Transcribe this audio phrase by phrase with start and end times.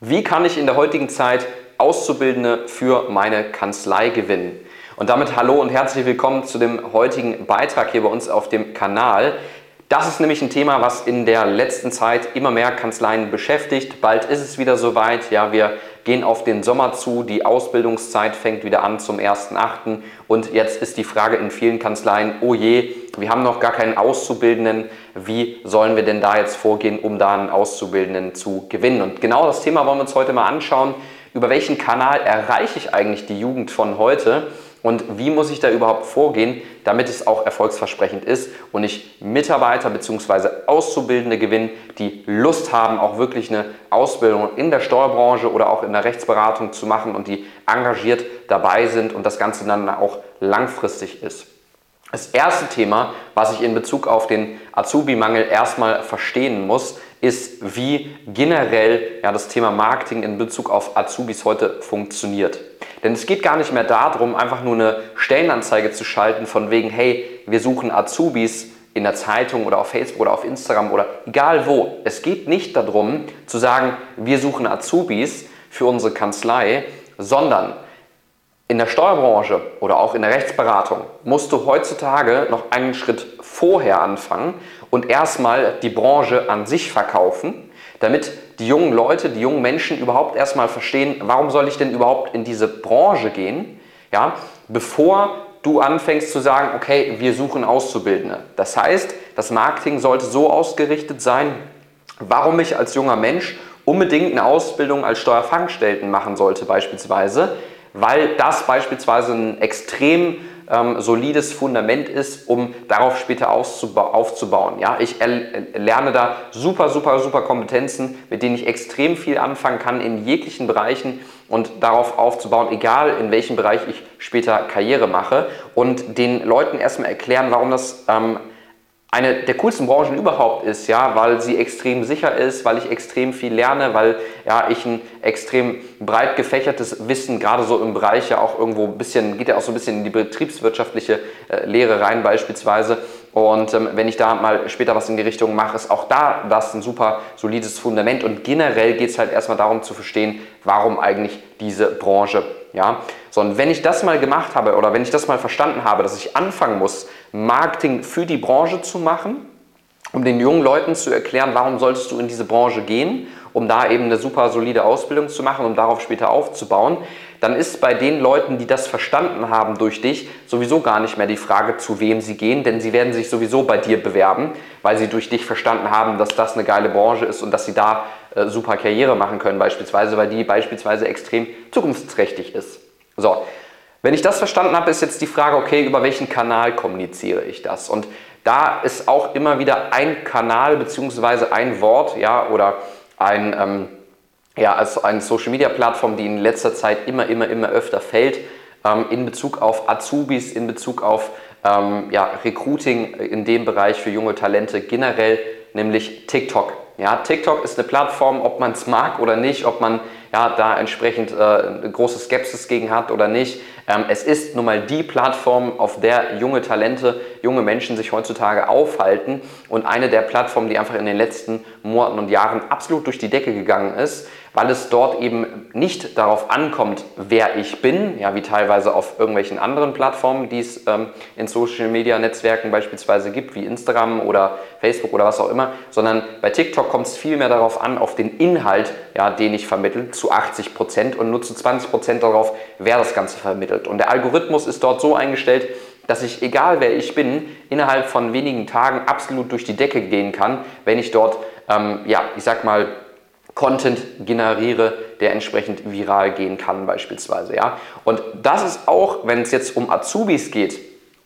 [0.00, 1.44] Wie kann ich in der heutigen Zeit
[1.76, 4.64] Auszubildende für meine Kanzlei gewinnen?
[4.94, 8.74] Und damit hallo und herzlich willkommen zu dem heutigen Beitrag hier bei uns auf dem
[8.74, 9.32] Kanal.
[9.88, 14.00] Das ist nämlich ein Thema, was in der letzten Zeit immer mehr Kanzleien beschäftigt.
[14.00, 15.32] Bald ist es wieder soweit.
[15.32, 15.78] Ja, wir
[16.08, 17.22] gehen auf den Sommer zu.
[17.22, 19.98] Die Ausbildungszeit fängt wieder an zum 1.8.
[20.26, 23.98] Und jetzt ist die Frage in vielen Kanzleien, oh je, wir haben noch gar keinen
[23.98, 24.86] Auszubildenden.
[25.14, 29.02] Wie sollen wir denn da jetzt vorgehen, um da einen Auszubildenden zu gewinnen?
[29.02, 30.94] Und genau das Thema wollen wir uns heute mal anschauen.
[31.34, 34.46] Über welchen Kanal erreiche ich eigentlich die Jugend von heute?
[34.82, 39.90] Und wie muss ich da überhaupt vorgehen, damit es auch erfolgsversprechend ist und ich Mitarbeiter
[39.90, 40.48] bzw.
[40.66, 45.92] Auszubildende gewinne, die Lust haben, auch wirklich eine Ausbildung in der Steuerbranche oder auch in
[45.92, 51.22] der Rechtsberatung zu machen und die engagiert dabei sind und das Ganze dann auch langfristig
[51.22, 51.46] ist.
[52.10, 58.16] Das erste Thema, was ich in Bezug auf den Azubi-Mangel erstmal verstehen muss, ist, wie
[58.26, 62.60] generell ja, das Thema Marketing in Bezug auf Azubis heute funktioniert.
[63.02, 66.88] Denn es geht gar nicht mehr darum, einfach nur eine Stellenanzeige zu schalten von wegen,
[66.88, 71.66] hey, wir suchen Azubis in der Zeitung oder auf Facebook oder auf Instagram oder egal
[71.66, 71.98] wo.
[72.04, 76.84] Es geht nicht darum zu sagen, wir suchen Azubis für unsere Kanzlei,
[77.18, 77.74] sondern
[78.68, 84.02] in der Steuerbranche oder auch in der Rechtsberatung musst du heutzutage noch einen Schritt vorher
[84.02, 84.54] anfangen
[84.90, 90.36] und erstmal die Branche an sich verkaufen, damit die jungen Leute, die jungen Menschen überhaupt
[90.36, 93.80] erstmal verstehen, warum soll ich denn überhaupt in diese Branche gehen,
[94.12, 94.34] ja,
[94.68, 98.40] bevor du anfängst zu sagen, okay, wir suchen Auszubildende.
[98.56, 101.54] Das heißt, das Marketing sollte so ausgerichtet sein,
[102.20, 107.56] warum ich als junger Mensch unbedingt eine Ausbildung als Steuerfangstellten machen sollte beispielsweise,
[107.92, 110.36] weil das beispielsweise ein extrem
[110.70, 114.78] ähm, solides Fundament ist, um darauf später aufzubauen.
[114.80, 115.16] Ja, ich
[115.74, 120.66] lerne da super, super, super Kompetenzen, mit denen ich extrem viel anfangen kann in jeglichen
[120.66, 126.78] Bereichen und darauf aufzubauen, egal in welchem Bereich ich später Karriere mache und den Leuten
[126.78, 128.38] erstmal erklären, warum das ähm,
[129.10, 133.32] eine der coolsten Branchen überhaupt ist, ja, weil sie extrem sicher ist, weil ich extrem
[133.32, 138.38] viel lerne, weil ja, ich ein extrem breit gefächertes Wissen, gerade so im Bereich ja
[138.38, 142.02] auch irgendwo ein bisschen, geht ja auch so ein bisschen in die betriebswirtschaftliche äh, Lehre
[142.02, 142.98] rein beispielsweise.
[143.46, 146.44] Und ähm, wenn ich da mal später was in die Richtung mache, ist auch da
[146.48, 148.24] das ein super solides Fundament.
[148.24, 152.44] Und generell geht es halt erstmal darum zu verstehen, warum eigentlich diese Branche.
[152.72, 153.00] Ja?
[153.30, 156.02] So, und wenn ich das mal gemacht habe oder wenn ich das mal verstanden habe,
[156.02, 159.46] dass ich anfangen muss, Marketing für die Branche zu machen,
[160.12, 163.26] um den jungen Leuten zu erklären, warum solltest du in diese Branche gehen,
[163.58, 166.98] um da eben eine super solide Ausbildung zu machen, um darauf später aufzubauen,
[167.40, 171.26] dann ist bei den Leuten, die das verstanden haben durch dich, sowieso gar nicht mehr
[171.26, 174.52] die Frage, zu wem sie gehen, denn sie werden sich sowieso bei dir bewerben,
[174.82, 177.74] weil sie durch dich verstanden haben, dass das eine geile Branche ist und dass sie
[177.74, 178.04] da
[178.36, 182.78] äh, super Karriere machen können, beispielsweise, weil die beispielsweise extrem zukunftsträchtig ist.
[183.16, 183.42] So,
[184.02, 187.62] wenn ich das verstanden habe, ist jetzt die Frage, okay, über welchen Kanal kommuniziere ich
[187.62, 187.88] das?
[187.88, 188.06] Und
[188.44, 191.46] da ist auch immer wieder ein Kanal bzw.
[191.50, 192.78] ein Wort, ja, oder
[193.18, 193.88] ein, ähm,
[194.56, 198.38] ja, also eine Social Media Plattform, die in letzter Zeit immer, immer, immer öfter fällt,
[198.84, 201.30] ähm, in Bezug auf Azubis, in Bezug auf
[201.64, 205.38] ähm, ja, Recruiting in dem Bereich für junge Talente generell,
[205.74, 206.72] nämlich TikTok.
[206.96, 210.00] Ja, TikTok ist eine Plattform, ob man es mag oder nicht, ob man
[210.32, 213.60] ja, da entsprechend äh, große Skepsis gegen hat oder nicht.
[213.86, 218.68] Ähm, es ist nun mal die Plattform, auf der junge Talente, junge Menschen sich heutzutage
[218.68, 223.18] aufhalten und eine der Plattformen, die einfach in den letzten Monaten und Jahren absolut durch
[223.18, 228.34] die Decke gegangen ist weil es dort eben nicht darauf ankommt, wer ich bin, ja,
[228.34, 233.54] wie teilweise auf irgendwelchen anderen Plattformen, die es ähm, in Social Media Netzwerken beispielsweise gibt,
[233.54, 237.80] wie Instagram oder Facebook oder was auch immer, sondern bei TikTok kommt es vielmehr darauf
[237.80, 241.90] an, auf den Inhalt, ja, den ich vermittle, zu 80 Prozent und nur zu 20
[241.90, 243.86] Prozent darauf, wer das Ganze vermittelt.
[243.86, 245.68] Und der Algorithmus ist dort so eingestellt,
[246.08, 250.32] dass ich, egal wer ich bin, innerhalb von wenigen Tagen absolut durch die Decke gehen
[250.32, 251.36] kann, wenn ich dort,
[251.68, 252.88] ähm, ja, ich sag mal,
[253.58, 257.56] Content generiere, der entsprechend viral gehen kann beispielsweise.
[257.56, 257.76] Ja?
[258.04, 260.78] Und das ist auch, wenn es jetzt um Azubis geht,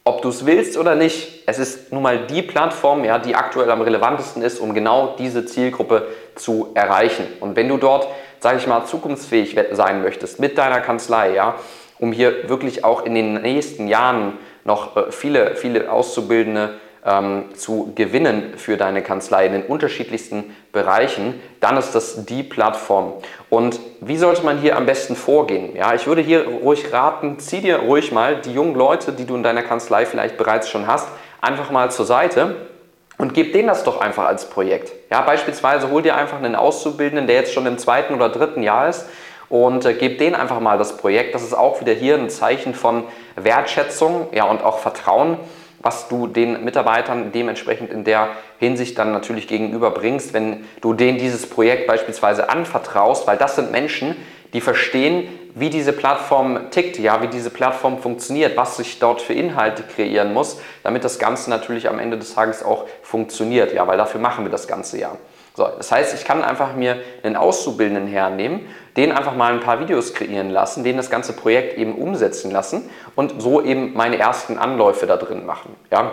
[0.02, 3.70] ob du es willst oder nicht, es ist nun mal die Plattform, ja, die aktuell
[3.70, 7.26] am relevantesten ist, um genau diese Zielgruppe zu erreichen.
[7.40, 8.08] Und wenn du dort,
[8.40, 11.56] sage ich mal, zukunftsfähig sein möchtest mit deiner Kanzlei, ja,
[11.98, 17.92] um hier wirklich auch in den nächsten Jahren noch äh, viele, viele Auszubildende ähm, zu
[17.94, 23.14] gewinnen für deine Kanzlei in den unterschiedlichsten Bereichen, dann ist das die Plattform.
[23.50, 25.74] Und wie sollte man hier am besten vorgehen?
[25.74, 29.34] Ja, ich würde hier ruhig raten, zieh dir ruhig mal die jungen Leute, die du
[29.34, 31.08] in deiner Kanzlei vielleicht bereits schon hast,
[31.40, 32.56] einfach mal zur Seite
[33.18, 34.92] und gib denen das doch einfach als Projekt.
[35.10, 38.88] Ja, beispielsweise hol dir einfach einen Auszubildenden, der jetzt schon im zweiten oder dritten Jahr
[38.88, 39.06] ist
[39.48, 41.34] und äh, gib denen einfach mal das Projekt.
[41.34, 43.04] Das ist auch wieder hier ein Zeichen von
[43.36, 45.36] Wertschätzung ja, und auch Vertrauen,
[45.82, 51.48] was du den Mitarbeitern dementsprechend in der Hinsicht dann natürlich gegenüberbringst, wenn du denen dieses
[51.48, 54.16] Projekt beispielsweise anvertraust, weil das sind Menschen,
[54.52, 59.34] die verstehen, wie diese Plattform tickt, ja, wie diese Plattform funktioniert, was sich dort für
[59.34, 63.98] Inhalte kreieren muss, damit das Ganze natürlich am Ende des Tages auch funktioniert, ja, weil
[63.98, 65.16] dafür machen wir das Ganze ja.
[65.54, 68.60] So, das heißt, ich kann einfach mir einen Auszubildenden hernehmen,
[68.96, 72.88] den einfach mal ein paar Videos kreieren lassen, den das ganze Projekt eben umsetzen lassen
[73.16, 75.76] und so eben meine ersten Anläufe da drin machen.
[75.90, 76.12] Ja?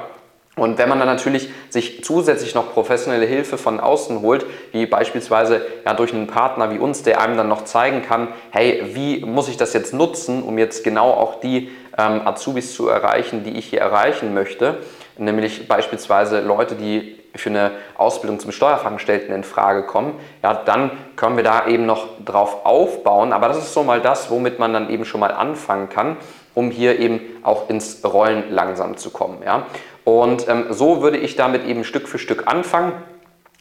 [0.59, 5.65] Und wenn man dann natürlich sich zusätzlich noch professionelle Hilfe von außen holt, wie beispielsweise
[5.85, 9.47] ja, durch einen Partner wie uns, der einem dann noch zeigen kann, hey, wie muss
[9.47, 13.67] ich das jetzt nutzen, um jetzt genau auch die ähm, Azubis zu erreichen, die ich
[13.67, 14.79] hier erreichen möchte,
[15.17, 20.13] nämlich beispielsweise Leute, die für eine Ausbildung zum Steuerfachangestellten in Frage kommen,
[20.43, 23.33] ja, dann können wir da eben noch drauf aufbauen.
[23.33, 26.17] Aber das ist so mal das, womit man dann eben schon mal anfangen kann,
[26.53, 29.41] um hier eben auch ins Rollen langsam zu kommen.
[29.45, 29.65] Ja.
[30.03, 32.93] Und ähm, so würde ich damit eben Stück für Stück anfangen.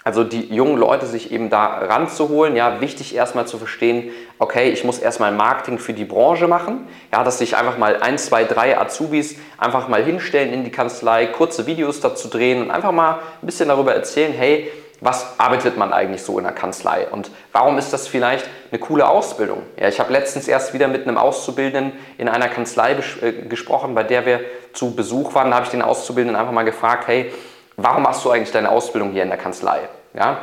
[0.08, 4.82] Also die jungen Leute sich eben da ranzuholen, ja, wichtig erstmal zu verstehen, okay, ich
[4.82, 8.78] muss erstmal Marketing für die Branche machen, ja, dass sich einfach mal ein, zwei, drei
[8.78, 13.44] Azubis einfach mal hinstellen in die Kanzlei, kurze Videos dazu drehen und einfach mal ein
[13.44, 14.70] bisschen darüber erzählen, hey,
[15.02, 19.06] was arbeitet man eigentlich so in der Kanzlei und warum ist das vielleicht eine coole
[19.06, 19.60] Ausbildung?
[19.78, 24.04] Ja, ich habe letztens erst wieder mit einem Auszubildenden in einer Kanzlei äh, gesprochen, bei
[24.04, 24.40] der wir
[24.72, 25.50] zu Besuch waren.
[25.50, 27.30] Da habe ich den Auszubildenden einfach mal gefragt, hey,
[27.76, 29.80] warum machst du eigentlich deine Ausbildung hier in der Kanzlei?
[30.14, 30.38] Ja?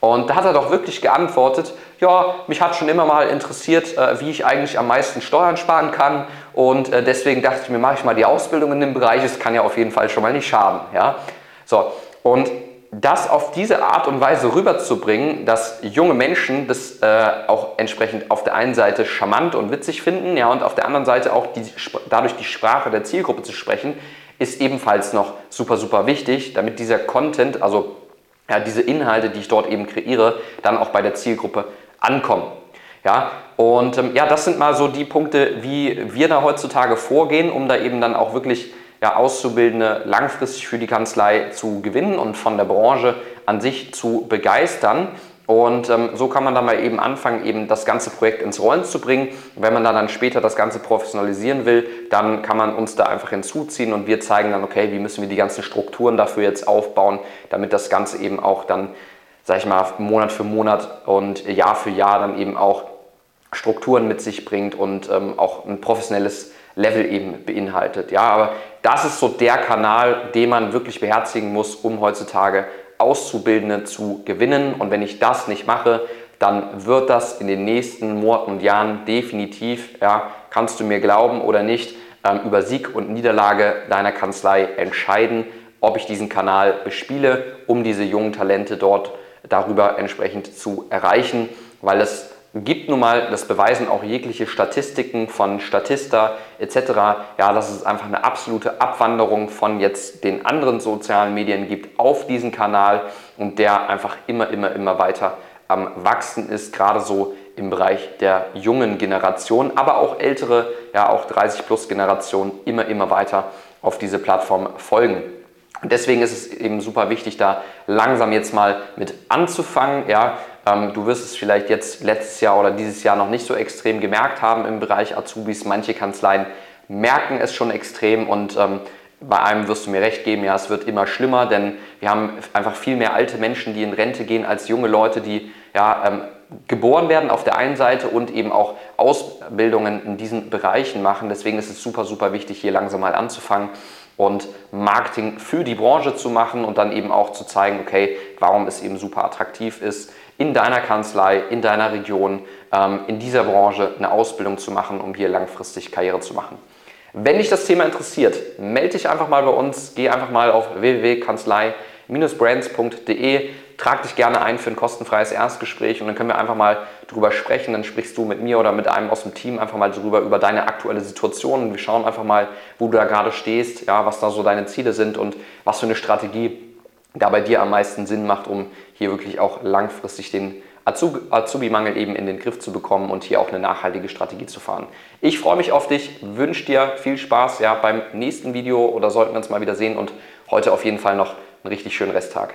[0.00, 4.20] Und da hat er doch wirklich geantwortet, ja, mich hat schon immer mal interessiert, äh,
[4.20, 7.94] wie ich eigentlich am meisten Steuern sparen kann und äh, deswegen dachte ich mir, mache
[7.94, 10.32] ich mal die Ausbildung in dem Bereich, es kann ja auf jeden Fall schon mal
[10.32, 10.80] nicht schaden.
[10.94, 11.16] Ja?
[11.64, 11.92] So,
[12.22, 12.50] und
[12.92, 18.44] das auf diese Art und Weise rüberzubringen, dass junge Menschen das äh, auch entsprechend auf
[18.44, 21.62] der einen Seite charmant und witzig finden, ja, und auf der anderen Seite auch die,
[22.08, 23.98] dadurch die Sprache der Zielgruppe zu sprechen,
[24.38, 27.96] ist ebenfalls noch super, super wichtig, damit dieser Content, also
[28.48, 31.64] ja, diese Inhalte, die ich dort eben kreiere, dann auch bei der Zielgruppe
[32.00, 32.44] ankommen.
[33.04, 37.50] Ja, und ähm, ja, das sind mal so die Punkte, wie wir da heutzutage vorgehen,
[37.50, 42.36] um da eben dann auch wirklich ja, Auszubildende langfristig für die Kanzlei zu gewinnen und
[42.36, 43.14] von der Branche
[43.44, 45.08] an sich zu begeistern.
[45.46, 48.84] Und ähm, so kann man dann mal eben anfangen, eben das ganze Projekt ins Rollen
[48.84, 49.28] zu bringen.
[49.54, 53.30] wenn man dann, dann später das Ganze professionalisieren will, dann kann man uns da einfach
[53.30, 57.20] hinzuziehen und wir zeigen dann, okay, wie müssen wir die ganzen Strukturen dafür jetzt aufbauen,
[57.48, 58.90] damit das Ganze eben auch dann,
[59.44, 62.84] sag ich mal, Monat für Monat und Jahr für Jahr dann eben auch
[63.52, 68.10] Strukturen mit sich bringt und ähm, auch ein professionelles Level eben beinhaltet.
[68.10, 68.52] Ja, aber
[68.82, 72.66] das ist so der Kanal, den man wirklich beherzigen muss, um heutzutage
[72.98, 74.74] Auszubildende zu gewinnen.
[74.74, 76.02] Und wenn ich das nicht mache,
[76.38, 81.40] dann wird das in den nächsten Monaten und Jahren definitiv, ja, kannst du mir glauben
[81.40, 85.46] oder nicht, ähm, über Sieg und Niederlage deiner Kanzlei entscheiden,
[85.80, 89.12] ob ich diesen Kanal bespiele, um diese jungen Talente dort
[89.48, 91.48] darüber entsprechend zu erreichen,
[91.80, 96.76] weil es gibt nun mal, das beweisen auch jegliche Statistiken von Statista etc.,
[97.38, 102.26] ja, dass es einfach eine absolute Abwanderung von jetzt den anderen sozialen Medien gibt auf
[102.26, 103.02] diesen Kanal
[103.36, 105.36] und der einfach immer, immer, immer weiter
[105.68, 111.24] am Wachsen ist, gerade so im Bereich der jungen Generation, aber auch ältere, ja auch
[111.26, 113.44] 30 plus Generationen immer, immer weiter
[113.82, 115.22] auf diese Plattform folgen.
[115.82, 120.08] Und deswegen ist es eben super wichtig, da langsam jetzt mal mit anzufangen.
[120.08, 124.00] Ja, du wirst es vielleicht jetzt letztes Jahr oder dieses Jahr noch nicht so extrem
[124.00, 125.64] gemerkt haben im Bereich Azubis.
[125.64, 126.46] Manche Kanzleien
[126.88, 128.80] merken es schon extrem und ähm,
[129.20, 132.32] bei einem wirst du mir recht geben, ja, es wird immer schlimmer, denn wir haben
[132.52, 136.22] einfach viel mehr alte Menschen, die in Rente gehen, als junge Leute, die ja, ähm,
[136.68, 141.28] geboren werden auf der einen Seite und eben auch Ausbildungen in diesen Bereichen machen.
[141.28, 143.70] Deswegen ist es super, super wichtig, hier langsam mal anzufangen
[144.16, 148.66] und Marketing für die Branche zu machen und dann eben auch zu zeigen, okay, warum
[148.66, 153.94] es eben super attraktiv ist, in deiner Kanzlei, in deiner Region, ähm, in dieser Branche
[153.98, 156.58] eine Ausbildung zu machen, um hier langfristig Karriere zu machen.
[157.12, 160.80] Wenn dich das Thema interessiert, melde dich einfach mal bei uns, geh einfach mal auf
[160.80, 166.78] www.kanzlei-brands.de trag dich gerne ein für ein kostenfreies Erstgespräch und dann können wir einfach mal
[167.08, 167.72] drüber sprechen.
[167.72, 170.38] Dann sprichst du mit mir oder mit einem aus dem Team einfach mal drüber, über
[170.38, 174.20] deine aktuelle Situation und wir schauen einfach mal, wo du da gerade stehst, ja, was
[174.20, 176.62] da so deine Ziele sind und was für eine Strategie
[177.14, 178.66] da bei dir am meisten Sinn macht, um
[178.98, 183.48] hier wirklich auch langfristig den Azubi-Mangel eben in den Griff zu bekommen und hier auch
[183.48, 184.86] eine nachhaltige Strategie zu fahren.
[185.20, 189.32] Ich freue mich auf dich, wünsche dir viel Spaß ja, beim nächsten Video oder sollten
[189.32, 190.12] wir uns mal wieder sehen und
[190.50, 191.34] heute auf jeden Fall noch
[191.64, 192.54] einen richtig schönen Resttag.